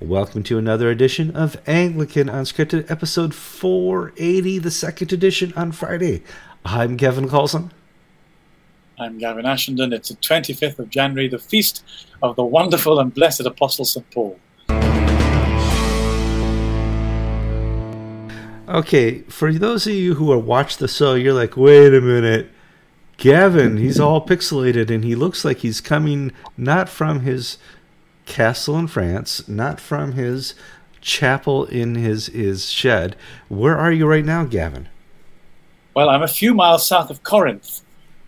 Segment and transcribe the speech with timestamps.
[0.00, 6.24] Welcome to another edition of Anglican Unscripted, episode 480, the second edition on Friday.
[6.64, 7.70] I'm Kevin Kallsen.
[8.98, 9.94] I'm Gavin Ashenden.
[9.94, 11.84] It's the 25th of January, the feast
[12.24, 14.10] of the wonderful and blessed Apostle St.
[14.10, 14.36] Paul.
[18.68, 22.50] Okay, for those of you who are watch the show, you're like, wait a minute.
[23.16, 27.58] Gavin, he's all pixelated and he looks like he's coming not from his
[28.26, 30.54] castle in France, not from his
[31.00, 33.16] chapel in his, his shed.
[33.48, 34.88] Where are you right now, Gavin?
[35.94, 37.82] Well, I'm a few miles south of Corinth.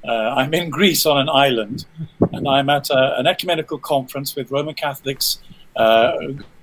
[0.07, 1.85] Uh, I'm in Greece on an island,
[2.33, 5.41] and I'm at a, an ecumenical conference with Roman Catholics
[5.75, 6.13] uh,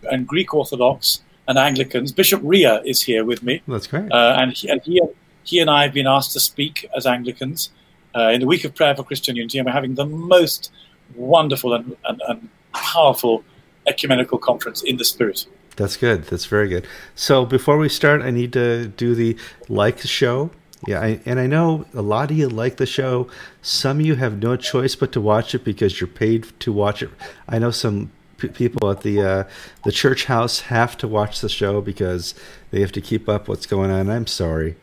[0.03, 2.13] and Greek Orthodox and Anglicans.
[2.13, 3.61] Bishop Ria is here with me.
[3.67, 4.09] That's great.
[4.11, 5.01] Uh, and, he, and he,
[5.43, 7.71] he, and I have been asked to speak as Anglicans
[8.15, 10.71] uh, in the week of prayer for Christian unity, and we're having the most
[11.15, 13.43] wonderful and, and, and powerful
[13.87, 15.45] ecumenical conference in the spirit.
[15.75, 16.25] That's good.
[16.25, 16.87] That's very good.
[17.15, 19.37] So before we start, I need to do the
[19.69, 20.51] like show.
[20.85, 23.29] Yeah, I, and I know a lot of you like the show.
[23.61, 27.01] Some of you have no choice but to watch it because you're paid to watch
[27.01, 27.09] it.
[27.47, 29.43] I know some p- people at the uh,
[29.85, 32.35] the church house have to watch the show because
[32.71, 34.09] they have to keep up what's going on.
[34.09, 34.75] I'm sorry,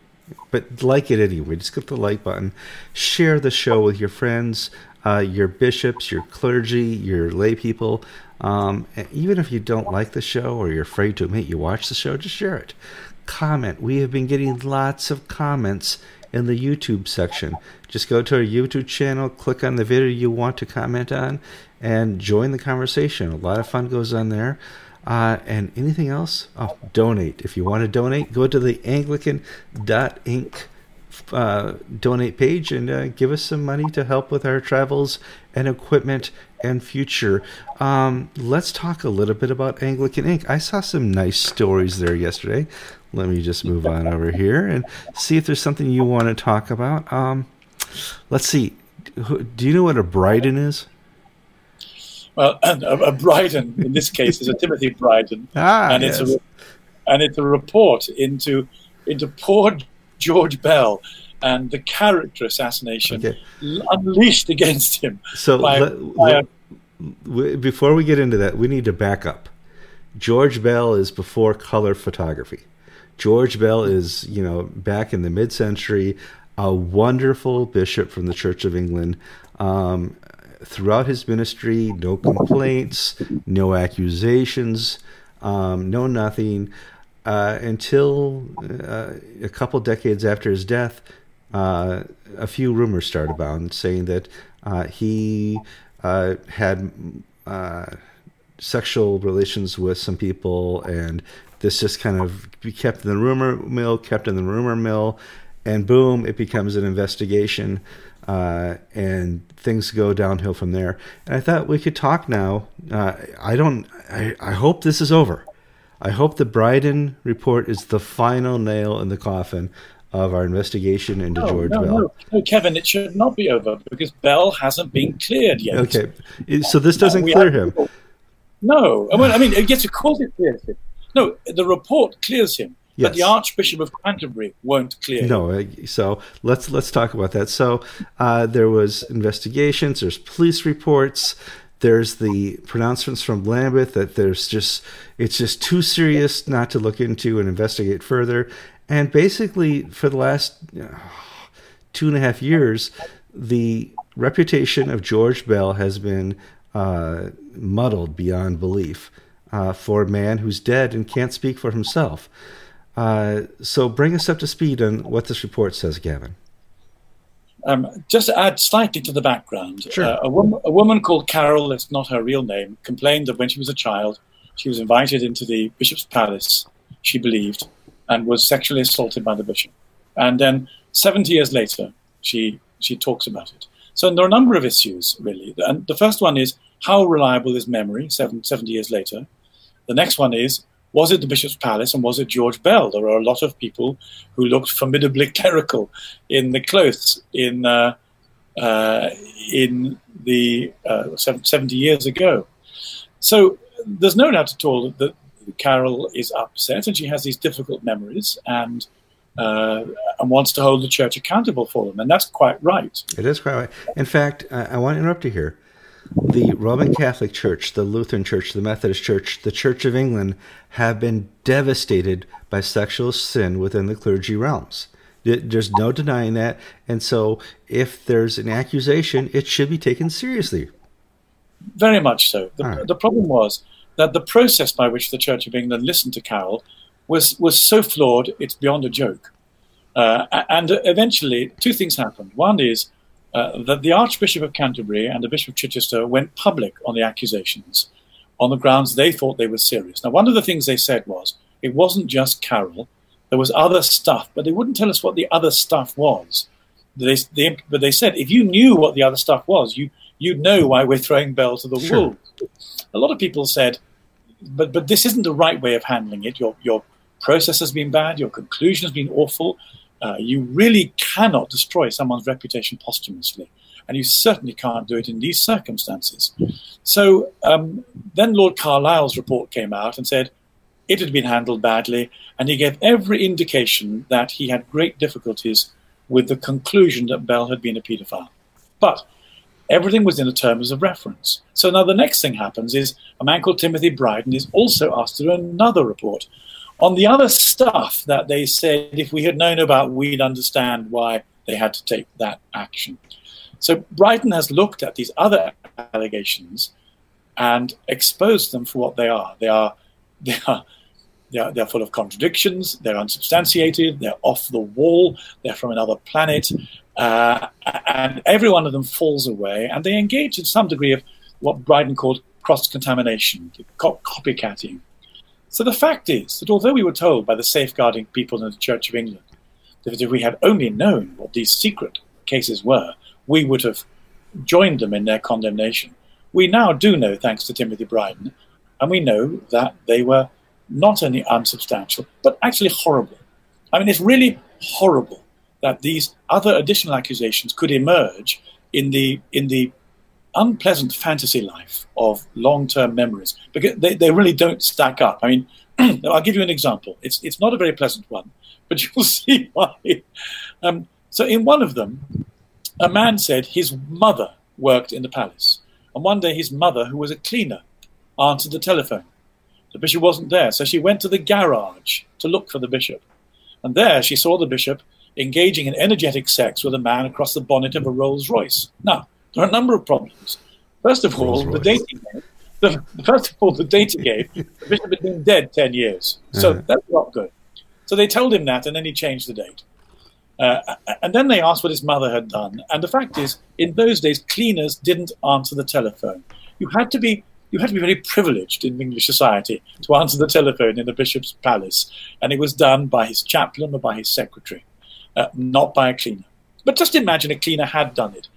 [0.51, 1.57] but like it anyway.
[1.57, 2.53] Just click the like button.
[2.95, 4.71] Share the show with your friends,
[5.05, 8.03] uh, your bishops, your clergy, your lay people.
[8.41, 11.89] Um, even if you don't like the show or you're afraid to admit you watch
[11.89, 12.75] the show, just share it.
[13.27, 13.81] Comment.
[13.81, 15.99] We have been getting lots of comments
[16.33, 17.57] in the YouTube section.
[17.89, 21.41] Just go to our YouTube channel, click on the video you want to comment on,
[21.81, 23.33] and join the conversation.
[23.33, 24.59] A lot of fun goes on there.
[25.07, 26.49] Uh, and anything else?
[26.57, 27.41] Oh, donate.
[27.41, 30.69] If you want to donate, go to the Anglican.ink
[31.33, 35.19] uh, donate page and uh, give us some money to help with our travels
[35.55, 36.31] and equipment
[36.63, 37.43] and future.
[37.79, 40.49] Um, let's talk a little bit about Anglican Ink.
[40.49, 42.67] I saw some nice stories there yesterday.
[43.13, 44.85] Let me just move on over here and
[45.15, 47.13] see if there's something you want to talk about.
[47.13, 47.47] Um,
[48.29, 48.77] let's see.
[49.15, 50.87] Do you know what a Briden is?
[52.37, 56.21] Well, a, a Briden in this case is a Timothy Briden, ah, and yes.
[56.21, 56.41] it's a
[57.07, 58.69] and it's a report into
[59.07, 59.77] into poor
[60.21, 61.03] George Bell
[61.43, 63.39] and the character assassination Okay.
[63.91, 65.19] unleashed against him.
[65.35, 69.49] So by- let- by a- before we get into that, we need to back up.
[70.19, 72.61] George Bell is before color photography.
[73.17, 76.17] George Bell is, you know, back in the mid-century,
[76.59, 79.17] a wonderful bishop from the Church of England.
[79.59, 80.17] Um,
[80.63, 83.15] throughout his ministry, no complaints,
[83.47, 84.99] no accusations,
[85.41, 86.69] um, no nothing,
[87.25, 88.47] uh, until
[88.83, 91.01] uh, a couple decades after his death.
[91.53, 92.05] Uh,
[92.39, 94.29] a few rumors started about saying that
[94.63, 95.59] uh, he
[96.03, 96.93] uh, had
[97.47, 97.87] uh,
[98.59, 101.23] sexual relations with some people, and
[101.61, 105.19] this just kind of kept in the rumor mill, kept in the rumor mill,
[105.65, 107.81] and boom, it becomes an investigation,
[108.29, 110.99] uh, and things go downhill from there.
[111.27, 112.69] And I thought we could talk now.
[112.91, 113.87] Uh, I don't.
[114.09, 115.45] I, I hope this is over.
[116.03, 119.71] I hope the Briden report is the final nail in the coffin
[120.13, 121.99] of our investigation into no, George no, Bell.
[122.01, 125.77] no, no, Kevin, it should not be over because Bell hasn't been cleared yet.
[125.77, 126.11] Okay,
[126.63, 127.75] so this doesn't clear him.
[128.63, 130.77] No, I mean, I mean, yes, of course it clears him.
[131.15, 135.29] No, the report clears him, but the Archbishop of Canterbury won't clear him.
[135.29, 137.49] No, uh, so let's let's talk about that.
[137.49, 137.83] So
[138.19, 140.01] uh, there was investigations.
[140.01, 141.37] There's police reports.
[141.81, 144.83] There's the pronouncements from Lambeth that there's just
[145.19, 148.51] it's just too serious not to look into and investigate further.
[148.89, 150.99] And basically, for the last uh,
[151.93, 152.91] two and a half years,
[153.33, 156.37] the reputation of George Bell has been
[156.75, 159.11] uh, muddled beyond belief
[159.53, 162.29] uh, for a man who's dead and can't speak for himself.
[162.97, 166.35] Uh, so bring us up to speed on what this report says, Gavin.
[167.67, 170.05] Um, just to add slightly to the background, Sure.
[170.05, 173.49] uh, a, woman, a woman called Carol, that's not her real name, complained that when
[173.49, 174.19] she was a child,
[174.57, 176.67] she was invited into the bishop's palace,
[177.03, 177.67] she believed,
[178.09, 179.73] and was sexually assaulted by the bishop.
[180.17, 183.67] And then 70 years later, she, she talks about it.
[183.95, 185.55] So there are a number of issues, really.
[185.59, 189.27] And the first one is how reliable is memory seven, 70 years later?
[189.87, 192.91] The next one is was it the bishop's palace and was it George Bell?
[192.91, 193.97] There are a lot of people
[194.37, 195.91] who looked formidably clerical
[196.29, 197.95] in the clothes in uh,
[198.59, 199.11] uh,
[199.53, 202.47] in the uh, 70 years ago.
[203.21, 205.15] So there's no doubt at all that
[205.59, 208.87] Carol is upset and she has these difficult memories and
[209.39, 209.85] uh,
[210.19, 213.03] and wants to hold the church accountable for them, and that's quite right.
[213.17, 213.71] It is quite right.
[213.97, 215.57] In fact, I, I want to interrupt you here.
[216.15, 220.35] The Roman Catholic Church, the Lutheran Church, the Methodist Church, the Church of England
[220.71, 224.89] have been devastated by sexual sin within the clergy realms.
[225.23, 226.59] There's no denying that.
[226.89, 227.39] And so,
[227.69, 230.71] if there's an accusation, it should be taken seriously.
[231.77, 232.51] Very much so.
[232.57, 232.87] The, right.
[232.87, 233.63] the problem was
[233.97, 236.65] that the process by which the Church of England listened to Carol
[237.07, 239.33] was, was so flawed, it's beyond a joke.
[239.95, 242.31] Uh, and eventually, two things happened.
[242.35, 242.91] One is
[243.35, 247.03] uh, that the Archbishop of Canterbury and the Bishop of Chichester went public on the
[247.03, 247.89] accusations
[248.41, 250.03] on the grounds they thought they were serious.
[250.03, 252.89] Now, one of the things they said was it wasn't just Carol,
[253.29, 256.49] there was other stuff, but they wouldn't tell us what the other stuff was.
[256.97, 260.41] They, they, but they said if you knew what the other stuff was, you, you'd
[260.41, 262.17] know why we're throwing Bell to the sure.
[262.41, 262.87] wolves.
[262.93, 263.79] A lot of people said,
[264.43, 266.41] but, but this isn't the right way of handling it.
[266.41, 266.83] Your, your
[267.21, 269.59] process has been bad, your conclusion has been awful.
[270.03, 273.51] Uh, you really cannot destroy someone's reputation posthumously
[273.91, 276.33] and you certainly can't do it in these circumstances.
[276.85, 280.31] So um, then Lord Carlile's report came out and said
[280.87, 282.09] it had been handled badly,
[282.39, 285.73] and he gave every indication that he had great difficulties
[286.09, 288.29] with the conclusion that Bell had been a paedophile.
[288.79, 289.05] But
[289.69, 291.43] everything was in the terms of reference.
[291.55, 295.17] So now the next thing happens is a man called Timothy Briden is also asked
[295.17, 296.29] to do another report
[296.81, 301.23] on the other stuff that they said if we had known about, we'd understand why
[301.47, 302.99] they had to take that action.
[303.59, 305.53] So Briden has looked at these other
[305.95, 306.73] allegations
[307.37, 309.37] and exposed them for what they are.
[309.39, 309.75] They are,
[310.21, 310.65] they are,
[311.33, 312.79] they are, they're full of contradictions.
[312.79, 314.01] They're unsubstantiated.
[314.01, 315.17] They're off the wall.
[315.45, 316.51] They're from another planet,
[316.97, 317.49] uh,
[317.87, 319.69] and every one of them falls away.
[319.73, 321.03] And they engage in some degree of
[321.39, 324.81] what Briden called cross contamination, copycatting.
[325.51, 328.57] So the fact is that although we were told by the safeguarding people in the
[328.57, 329.25] Church of England
[329.83, 332.95] that if we had only known what these secret cases were,
[333.27, 333.85] we would have
[334.45, 335.95] joined them in their condemnation.
[336.33, 338.33] We now do know, thanks to Timothy Briden,
[338.81, 340.29] and we know that they were
[340.69, 343.19] not only unsubstantial, but actually horrible.
[343.73, 345.25] I mean, it's really horrible
[345.63, 348.41] that these other additional accusations could emerge
[348.73, 349.73] in the in the
[350.35, 355.19] unpleasant fantasy life of long-term memories because they, they really don't stack up.
[355.23, 355.47] I mean,
[356.07, 356.97] I'll give you an example.
[357.03, 358.31] It's it's not a very pleasant one,
[358.69, 359.75] but you'll see why.
[360.63, 362.27] Um, so in one of them,
[362.81, 365.61] a man said his mother worked in the palace,
[365.95, 367.63] and one day his mother, who was a cleaner,
[368.19, 369.05] answered the telephone.
[369.73, 373.03] The bishop wasn't there, so she went to the garage to look for the bishop.
[373.63, 374.83] And there she saw the bishop
[375.17, 378.71] engaging in energetic sex with a man across the bonnet of a Rolls Royce.
[378.83, 380.39] Now, there are a number of problems.
[380.83, 382.01] First of all, the dating
[382.61, 386.19] the, first of all, the date he gave, the bishop had been dead 10 years.
[386.33, 386.63] So uh-huh.
[386.67, 387.31] that's not good.
[387.87, 389.63] So they told him that, and then he changed the date.
[390.39, 392.63] Uh, and then they asked what his mother had done.
[392.71, 396.25] And the fact is, in those days, cleaners didn't answer the telephone.
[396.59, 400.17] You had to be you had to be very privileged in English society to answer
[400.17, 401.91] the telephone in the bishop's palace,
[402.23, 404.65] and it was done by his chaplain or by his secretary,
[405.17, 406.23] uh, not by a cleaner.
[406.65, 408.29] But just imagine a cleaner had done it.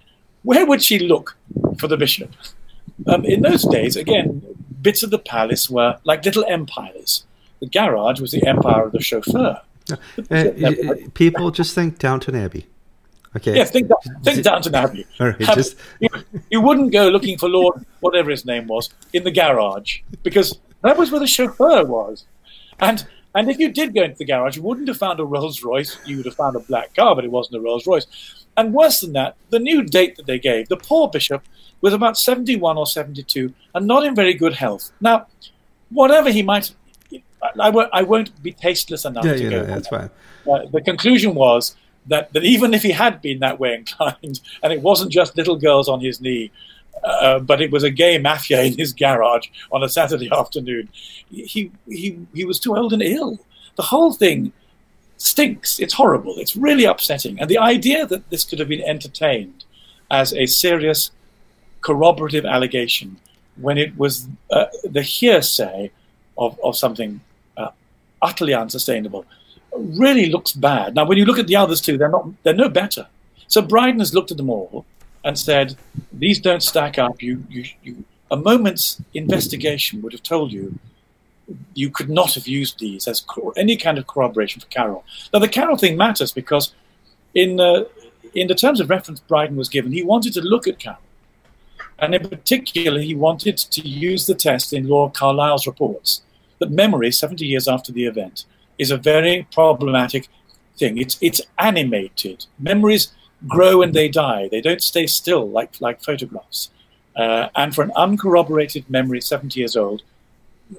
[0.44, 1.36] Where would she look
[1.78, 2.32] for the bishop?
[3.06, 4.42] Um, in those days, again,
[4.80, 7.24] bits of the palace were like little empires.
[7.60, 9.60] The garage was the empire of the chauffeur.
[10.30, 12.66] Uh, people just think Downton Abbey.
[13.36, 13.56] Okay.
[13.56, 13.90] Yeah, think,
[14.22, 15.06] think Downton Abbey.
[15.18, 15.76] Right, just...
[15.98, 16.08] you,
[16.50, 20.96] you, wouldn't go looking for Lord, whatever his name was, in the garage because that
[20.96, 22.26] was where the chauffeur was.
[22.78, 23.04] And
[23.34, 25.98] and if you did go into the garage, you wouldn't have found a Rolls Royce.
[26.06, 28.06] You would have found a black car, but it wasn't a Rolls Royce.
[28.56, 31.42] And worse than that, the new date that they gave, the poor bishop
[31.80, 34.92] was about 71 or 72 and not in very good health.
[35.00, 35.26] Now,
[35.90, 36.72] whatever he might
[37.60, 39.60] I won't, I won't be tasteless enough yeah, to yeah, go.
[39.60, 40.10] No, that's fine.
[40.50, 41.76] Uh, the conclusion was
[42.06, 45.56] that, that even if he had been that way inclined, and it wasn't just little
[45.56, 46.50] girls on his knee,
[47.02, 50.88] uh, but it was a gay mafia in his garage on a Saturday afternoon,
[51.30, 53.38] he, he, he was too old and ill.
[53.76, 54.52] The whole thing
[55.16, 55.80] stinks.
[55.80, 56.38] It's horrible.
[56.38, 57.40] It's really upsetting.
[57.40, 59.64] And the idea that this could have been entertained
[60.10, 61.10] as a serious
[61.80, 63.18] corroborative allegation
[63.56, 65.90] when it was uh, the hearsay
[66.38, 67.20] of, of something
[68.24, 69.26] utterly unsustainable,
[69.76, 70.94] really looks bad.
[70.94, 73.06] Now, when you look at the others too, they're not they're no better.
[73.46, 74.84] So Briden has looked at them all
[75.24, 75.76] and said,
[76.12, 77.22] these don't stack up.
[77.22, 80.78] You, you, you, a moment's investigation would have told you
[81.74, 83.24] you could not have used these as
[83.56, 85.04] any kind of corroboration for Carol.
[85.32, 86.72] Now, the Carol thing matters because
[87.34, 87.84] in uh,
[88.34, 90.98] in the terms of reference Briden was given, he wanted to look at Carol,
[91.98, 96.22] And in particular, he wanted to use the test in Lord Carlile's reports
[96.58, 98.44] that memory, 70 years after the event,
[98.78, 100.28] is a very problematic
[100.78, 100.98] thing.
[100.98, 102.46] It's, it's animated.
[102.58, 103.12] Memories
[103.48, 104.48] grow and they die.
[104.48, 106.70] They don't stay still like, like photographs.
[107.16, 110.02] Uh, and for an uncorroborated memory, 70 years old,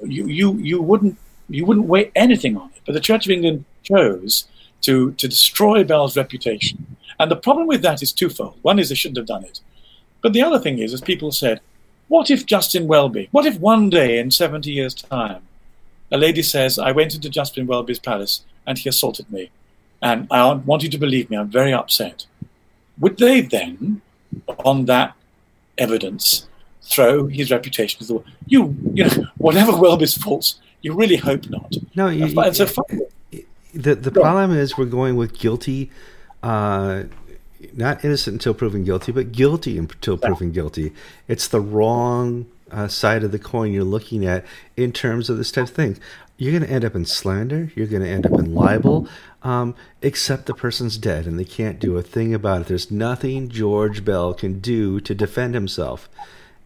[0.03, 1.17] you, you, you, wouldn't,
[1.50, 2.81] you wouldn't weigh anything on it.
[2.86, 4.45] But the Church of England chose
[4.81, 6.98] to, to destroy Bell's reputation.
[7.19, 8.57] And the problem with that is twofold.
[8.62, 9.62] One is they shouldn't have done it.
[10.22, 11.62] But the other thing is, as people said,
[12.07, 15.41] what if Justin Welby, what if one day in 70 years' time,
[16.12, 19.50] a lady says, I went into Justin Welby's palace and he assaulted me,
[20.01, 22.25] and I want you to believe me, I'm very upset.
[23.00, 24.02] Would they then,
[24.60, 25.16] on that
[25.78, 26.48] evidence,
[26.82, 28.25] throw his reputation to the wall?
[28.48, 31.75] You, you know, whatever Welby's faults, you really hope not.
[31.96, 32.66] No, you, so,
[33.74, 35.92] the the problem is we're going with guilty,
[36.44, 37.04] uh,
[37.74, 40.94] not innocent until proven guilty, but guilty until proven guilty.
[41.28, 44.45] It's the wrong uh, side of the coin you're looking at
[44.75, 45.98] in terms of this type of thing.
[46.38, 47.72] You're going to end up in slander.
[47.75, 49.07] You're going to end up in libel,
[49.41, 52.67] um, except the person's dead and they can't do a thing about it.
[52.67, 56.10] There's nothing George Bell can do to defend himself,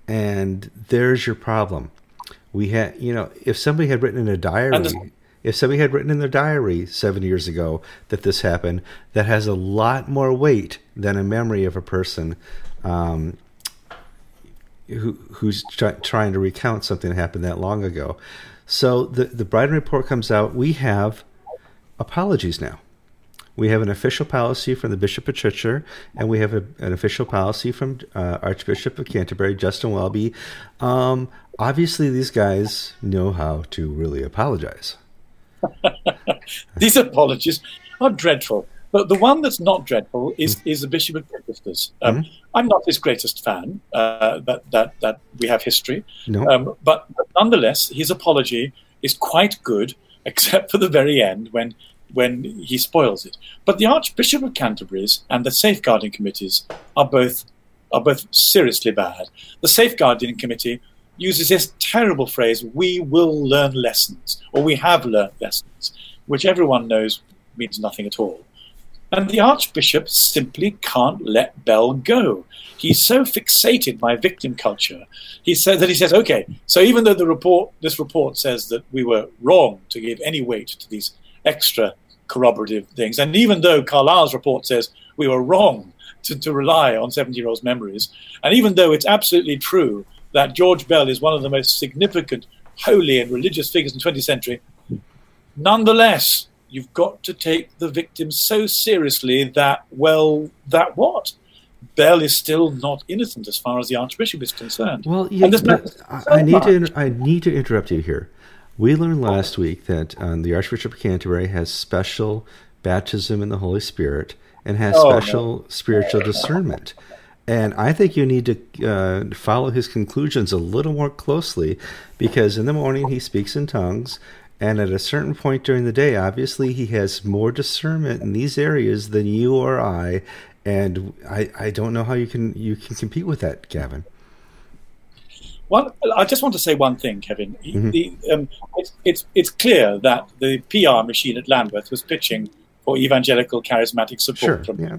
[0.07, 1.91] and there's your problem.
[2.51, 5.11] We had, you know, if somebody had written in a diary
[5.43, 8.81] if somebody had written in their diary seven years ago that this happened,
[9.13, 12.35] that has a lot more weight than a memory of a person
[12.83, 13.37] um,
[14.89, 18.17] who, who's try, trying to recount something that happened that long ago.
[18.65, 20.53] So the the Briden report comes out.
[20.53, 21.24] We have
[22.00, 22.79] apologies now.
[23.55, 25.84] We have an official policy from the Bishop of Chichester,
[26.15, 30.34] and we have a, an official policy from uh, Archbishop of Canterbury, Justin Welby.
[30.79, 31.27] Um,
[31.58, 34.96] obviously, these guys know how to really apologize.
[36.77, 37.60] These apologies
[38.00, 38.65] are dreadful.
[38.91, 40.62] But the one that's not dreadful is, mm.
[40.65, 41.91] is the Bishop of Chichester's.
[42.01, 42.29] Um, mm.
[42.55, 46.03] I'm not his greatest fan, uh, that, that, that we have history.
[46.27, 46.48] No.
[46.48, 51.75] Um, but, but nonetheless, his apology is quite good, except for the very end when,
[52.13, 53.38] when he spoils it.
[53.65, 56.65] But the Archbishop of Canterbury's and the safeguarding committees
[56.98, 57.46] are both,
[57.91, 59.29] are both seriously bad.
[59.62, 60.81] The safeguarding committee
[61.17, 65.93] uses this terrible phrase, we will learn lessons, or we have learned lessons,
[66.27, 67.22] which everyone knows
[67.58, 68.43] means nothing at all.
[69.11, 72.45] And the Archbishop simply can't let Bell go.
[72.77, 75.05] He's so fixated by victim culture.
[75.43, 78.83] He said that he says, okay, so even though the report, this report says that
[78.91, 81.13] we were wrong to give any weight to these
[81.43, 81.93] extra
[82.27, 85.91] corroborative things, and even though Carlile's report says we were wrong
[86.23, 88.09] to, to rely on 70 year olds' memories,
[88.43, 92.45] and even though it's absolutely true that George Bell is one of the most significant
[92.77, 94.61] holy and religious figures in the 20th century,
[95.57, 101.33] nonetheless, you've got to take the victim so seriously that, well, that what?
[101.95, 105.05] Bell is still not innocent as far as the Archbishop is concerned.
[105.05, 108.29] Well, yeah, so I, I need to I need to interrupt you here.
[108.77, 112.45] We learned last week that um, the Archbishop of Canterbury has special
[112.83, 115.65] baptism in the Holy Spirit and has oh, special no.
[115.67, 116.93] spiritual discernment.
[117.49, 121.79] And I think you need to uh, follow his conclusions a little more closely
[122.19, 124.19] because in the morning he speaks in tongues.
[124.61, 128.57] And at a certain point during the day, obviously, he has more discernment in these
[128.57, 130.21] areas than you or I.
[130.65, 134.03] And I, I don't know how you can you can compete with that, Gavin.
[135.69, 137.55] Well, I just want to say one thing, Kevin.
[137.63, 137.91] Mm-hmm.
[137.91, 142.49] The, um, it's, it's, it's clear that the PR machine at Lambeth was pitching
[142.83, 144.97] for evangelical charismatic support sure, from yeah.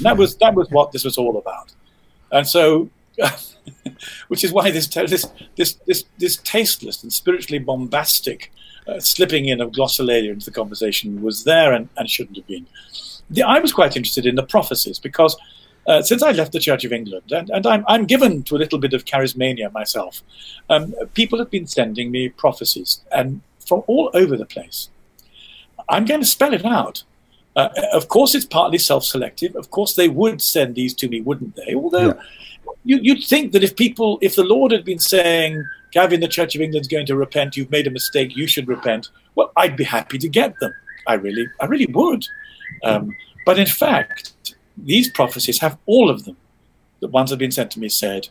[0.00, 1.72] That was that was what this was all about,
[2.30, 2.90] and so,
[4.28, 8.52] which is why this this this this, this tasteless and spiritually bombastic
[8.88, 12.66] uh, slipping in of glossolalia into the conversation was there and, and shouldn't have been.
[13.30, 15.36] The, I was quite interested in the prophecies because.
[15.86, 18.58] Uh, since I left the Church of England, and, and I'm, I'm, given to a
[18.58, 20.22] little bit of charismania myself,
[20.68, 24.90] um, people have been sending me prophecies, and from all over the place.
[25.88, 27.02] I'm going to spell it out.
[27.56, 29.56] Uh, of course, it's partly self-selective.
[29.56, 31.74] Of course, they would send these to me, wouldn't they?
[31.74, 32.22] Although yeah.
[32.84, 36.54] You, would think that if people, if the Lord had been saying, "Gavin, the Church
[36.54, 37.56] of England's going to repent.
[37.56, 38.36] You've made a mistake.
[38.36, 40.72] You should repent." Well, I'd be happy to get them.
[41.06, 42.26] I really, I really would.
[42.84, 44.34] Um, but in fact,
[44.76, 46.36] these prophecies have all of them.
[47.00, 48.28] The ones that have been sent to me said,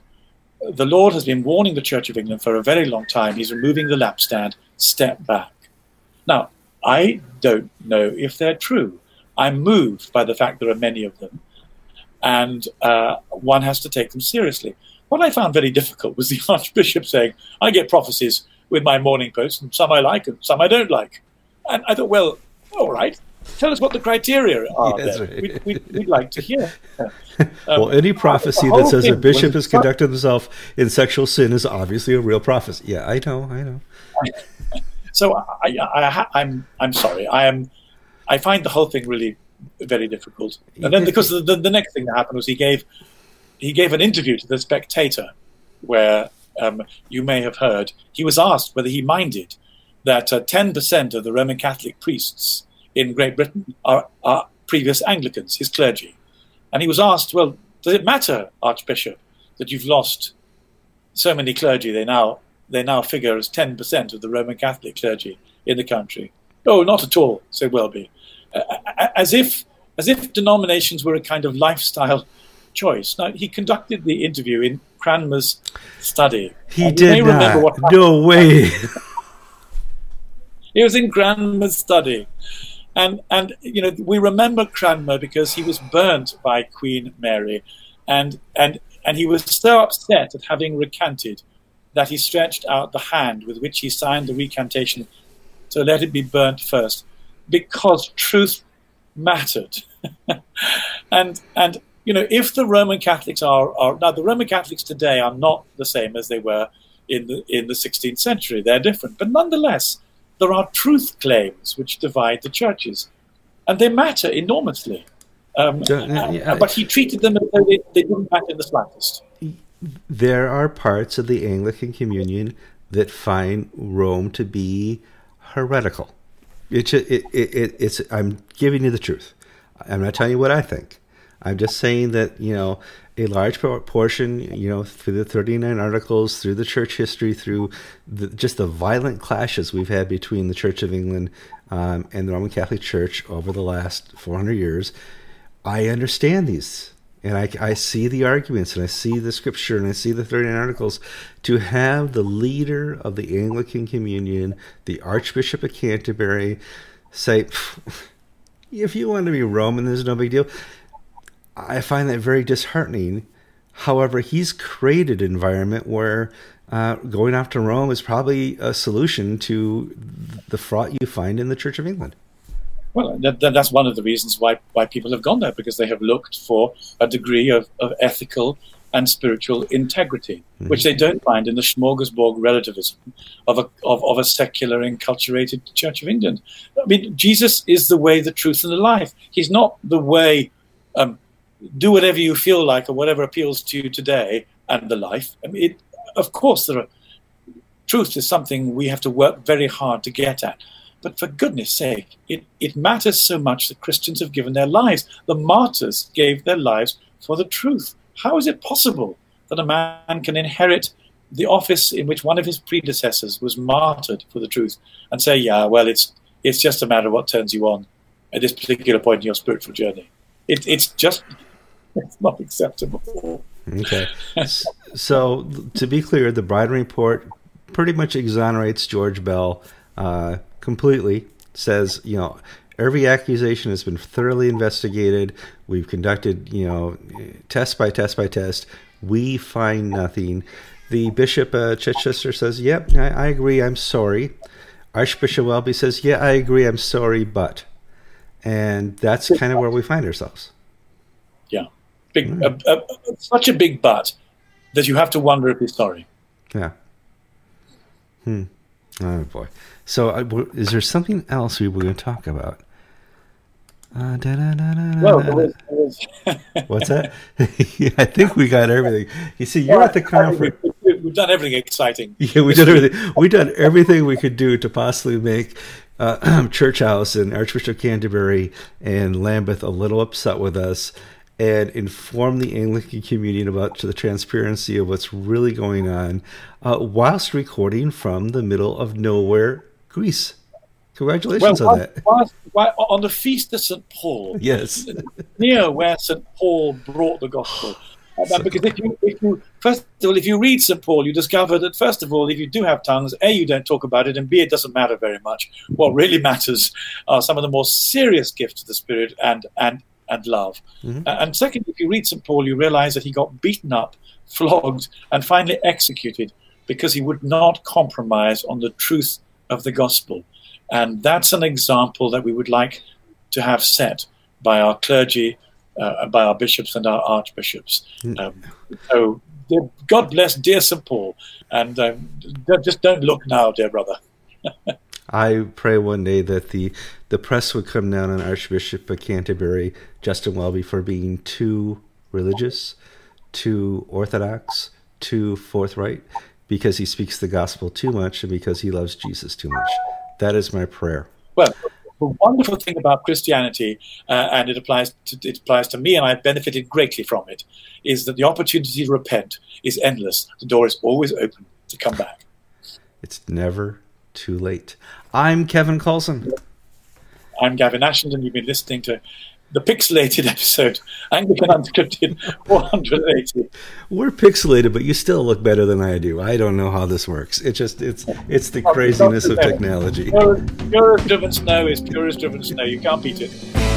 [0.72, 3.36] "The Lord has been warning the Church of England for a very long time.
[3.36, 4.56] He's removing the lampstand.
[4.78, 5.52] Step back."
[6.28, 6.50] Now,
[6.84, 9.00] I don't know if they're true.
[9.38, 11.40] I'm moved by the fact there are many of them,
[12.22, 14.76] and uh, one has to take them seriously.
[15.10, 19.32] What I found very difficult was the Archbishop saying, I get prophecies with my morning
[19.32, 21.22] post, and some I like and some I don't like.
[21.70, 22.38] And I thought, well,
[22.72, 23.20] all right,
[23.58, 25.00] tell us what the criteria are.
[25.00, 25.42] Yes, right.
[25.42, 26.72] we'd, we'd, we'd, like to hear.
[27.70, 31.66] Um, well, any prophecy that says a bishop has conducted himself in sexual sin is
[31.66, 32.84] obviously a real prophecy.
[32.88, 33.82] Yeah, I know, I know.
[35.14, 37.28] So I, I, I'm I'm sorry.
[37.28, 37.72] I am.
[38.28, 39.38] I find the whole thing really
[39.82, 40.58] very difficult.
[40.82, 42.84] And then because the, the, the next thing that happened was he gave
[43.58, 45.30] he gave an interview to the Spectator,
[45.82, 46.30] where
[46.62, 49.56] um, you may have heard he was asked whether he minded
[50.06, 55.58] that uh, 10% of the Roman Catholic priests in Great Britain are, are previous Anglicans,
[55.58, 56.16] his clergy.
[56.72, 59.20] And he was asked, well, does it matter, Archbishop,
[59.58, 60.34] that you've lost
[61.14, 61.92] so many clergy?
[61.92, 62.40] They now
[62.70, 66.32] they now figure as 10% of the Roman Catholic clergy in the country.
[66.68, 68.12] Oh, not at all, said Welby,
[69.16, 69.66] as if
[69.98, 72.26] as if denominations were a kind of lifestyle
[72.74, 73.18] choice.
[73.18, 75.62] Now he conducted the interview in Cranmer's
[76.00, 76.54] study.
[76.70, 77.92] He did not.
[77.92, 78.66] no way.
[80.74, 82.28] he was in Cranmer's study,
[82.96, 87.64] and and you know we remember Cranmer because he was burnt by Queen Mary,
[88.08, 91.42] and and and he was so upset at having recanted
[91.94, 95.08] that he stretched out the hand with which he signed the recantation
[95.72, 97.06] to let it be burnt first,
[97.50, 98.64] because truth
[99.16, 99.78] mattered,
[101.12, 105.20] and and you know if the Roman Catholics are are now the Roman Catholics today
[105.20, 106.70] are not the same as they were
[107.08, 108.62] in the in the 16th century.
[108.62, 110.00] They're different, but nonetheless
[110.40, 113.10] there are truth claims which divide the churches,
[113.68, 115.06] and they matter enormously.
[115.58, 119.24] Um, yeah, but he treated them as though they, they didn't matter in the slightest.
[120.10, 122.56] There are parts of the Anglican Communion
[122.92, 125.02] that find Rome to be
[125.54, 126.14] heretical.
[126.70, 129.34] It's it, it, it, it's I'm giving you the truth.
[129.88, 131.00] I'm not telling you what I think.
[131.42, 132.80] I'm just saying that you know
[133.20, 137.70] a large portion, you know, through the 39 articles, through the church history, through
[138.08, 141.30] the, just the violent clashes we've had between the Church of England
[141.70, 144.94] um, and the Roman Catholic Church over the last 400 years,
[145.66, 146.94] I understand these.
[147.24, 150.24] And I, I see the arguments and I see the scripture and I see the
[150.24, 151.00] 39 articles.
[151.44, 156.60] To have the leader of the Anglican Communion, the Archbishop of Canterbury,
[157.12, 157.48] say,
[158.72, 160.48] if you want to be Roman, there's no big deal
[161.68, 163.28] I find that very disheartening.
[163.74, 166.32] However, he's created an environment where
[166.72, 169.96] uh, going after Rome is probably a solution to
[170.50, 172.16] the fraught you find in the Church of England.
[173.00, 175.88] Well, that, that's one of the reasons why, why people have gone there, because they
[175.88, 178.58] have looked for a degree of, of ethical
[178.94, 180.68] and spiritual integrity, mm-hmm.
[180.70, 182.98] which they don't find in the smorgasbord relativism
[183.48, 186.42] of a, of, of a secular, enculturated Church of England.
[186.82, 189.14] I mean, Jesus is the way, the truth, and the life.
[189.32, 190.52] He's not the way
[190.96, 191.20] um,
[191.78, 195.36] do whatever you feel like or whatever appeals to you today and the life.
[195.44, 195.80] I mean, it,
[196.16, 196.88] of course, there are,
[197.86, 200.58] truth is something we have to work very hard to get at.
[201.02, 205.06] But for goodness sake, it, it matters so much that Christians have given their lives.
[205.28, 207.96] The martyrs gave their lives for the truth.
[208.18, 210.92] How is it possible that a man can inherit
[211.32, 214.78] the office in which one of his predecessors was martyred for the truth
[215.12, 217.86] and say, yeah, well, it's, it's just a matter of what turns you on
[218.34, 220.10] at this particular point in your spiritual journey?
[220.48, 221.24] It, it's just
[221.96, 223.44] it's not acceptable.
[223.72, 224.08] Okay.
[224.96, 227.28] so to be clear, the Briden report
[227.74, 229.62] pretty much exonerates George Bell
[229.98, 230.38] uh,
[230.70, 231.26] completely.
[231.54, 232.38] Says you know
[232.78, 235.34] every accusation has been thoroughly investigated.
[235.68, 236.98] We've conducted you know
[237.50, 238.68] test by test by test.
[239.02, 240.44] We find nothing.
[240.90, 243.62] The Bishop uh, Chichester says, "Yep, I, I agree.
[243.62, 244.32] I'm sorry."
[244.94, 246.66] Archbishop Welby says, "Yeah, I agree.
[246.66, 247.66] I'm sorry, but,"
[248.44, 250.52] and that's kind of where we find ourselves.
[251.50, 251.66] Yeah.
[252.14, 252.42] Big, mm.
[252.44, 252.82] a, a,
[253.18, 254.14] such a big but
[254.74, 256.08] that you have to wonder if he's sorry.
[256.54, 256.72] Yeah.
[258.24, 258.44] Hmm.
[259.02, 259.48] Oh boy.
[259.86, 262.60] So, uh, is there something else we were going to talk about?
[263.96, 264.74] Uh, da, da, da,
[266.68, 267.12] What's that?
[267.40, 269.08] I think we got everything.
[269.40, 270.56] You see, you're well, at the conference.
[270.84, 272.16] We've done everything exciting.
[272.20, 273.14] Yeah, we've done everything.
[273.18, 275.58] We've done everything we could do to possibly make
[275.98, 280.94] uh, Church House and Archbishop Canterbury and Lambeth a little upset with us
[281.40, 286.22] and inform the Anglican community about the transparency of what's really going on,
[286.62, 290.36] uh, whilst recording from the middle of nowhere, Greece.
[290.96, 292.06] Congratulations well, on that.
[292.06, 293.88] Whilst, whilst, on the feast of St.
[293.90, 294.38] Paul.
[294.42, 294.86] Yes.
[295.38, 296.26] near where St.
[296.36, 297.76] Paul brought the gospel.
[298.26, 300.82] So, because if you, if you, first of all, if you read St.
[300.82, 303.66] Paul, you discover that, first of all, if you do have tongues, A, you don't
[303.66, 305.50] talk about it, and B, it doesn't matter very much.
[305.70, 306.74] What really matters
[307.08, 310.62] are some of the more serious gifts of the Spirit and, and and love.
[310.84, 311.04] Mm-hmm.
[311.06, 312.24] and second, if you read St.
[312.24, 313.96] Paul, you realize that he got beaten up,
[314.28, 316.32] flogged, and finally executed
[316.68, 319.20] because he would not compromise on the truth
[319.50, 320.24] of the gospel.
[320.72, 322.84] And that's an example that we would like
[323.32, 324.06] to have set
[324.42, 325.38] by our clergy,
[325.80, 327.88] uh, by our bishops and our archbishops.
[328.04, 328.20] Mm.
[328.20, 328.44] Um,
[328.90, 329.22] so,
[329.88, 330.86] God bless dear St.
[330.86, 331.16] Paul.
[331.52, 332.10] And um,
[332.64, 333.96] just don't look now, dear brother.
[335.12, 336.72] I pray one day that the
[337.10, 342.76] the press would come down on Archbishop of Canterbury, Justin Welby, for being too religious,
[343.32, 344.70] too orthodox,
[345.00, 346.04] too forthright,
[346.48, 349.70] because he speaks the gospel too much and because he loves Jesus too much.
[350.20, 351.08] That is my prayer.
[351.36, 351.54] Well,
[352.00, 356.06] the wonderful thing about Christianity, uh, and it applies to it applies to me, and
[356.06, 357.44] I've benefited greatly from it,
[357.84, 360.28] is that the opportunity to repent is endless.
[360.40, 362.26] The door is always open to come back.
[363.02, 363.80] It's never
[364.20, 364.76] too late.
[365.14, 366.30] I'm Kevin Kallsen.
[367.42, 369.00] I'm Gavin Ashenden, and you've been listening to
[369.54, 373.50] the pixelated episode, Anglican Unscripted 480.
[373.90, 376.20] We're pixelated, but you still look better than I do.
[376.20, 377.40] I don't know how this works.
[377.40, 380.12] It just it's it's the craziness of technology.
[380.12, 382.66] Pure, pure as driven snow is pure as driven snow.
[382.66, 383.69] You can't beat it.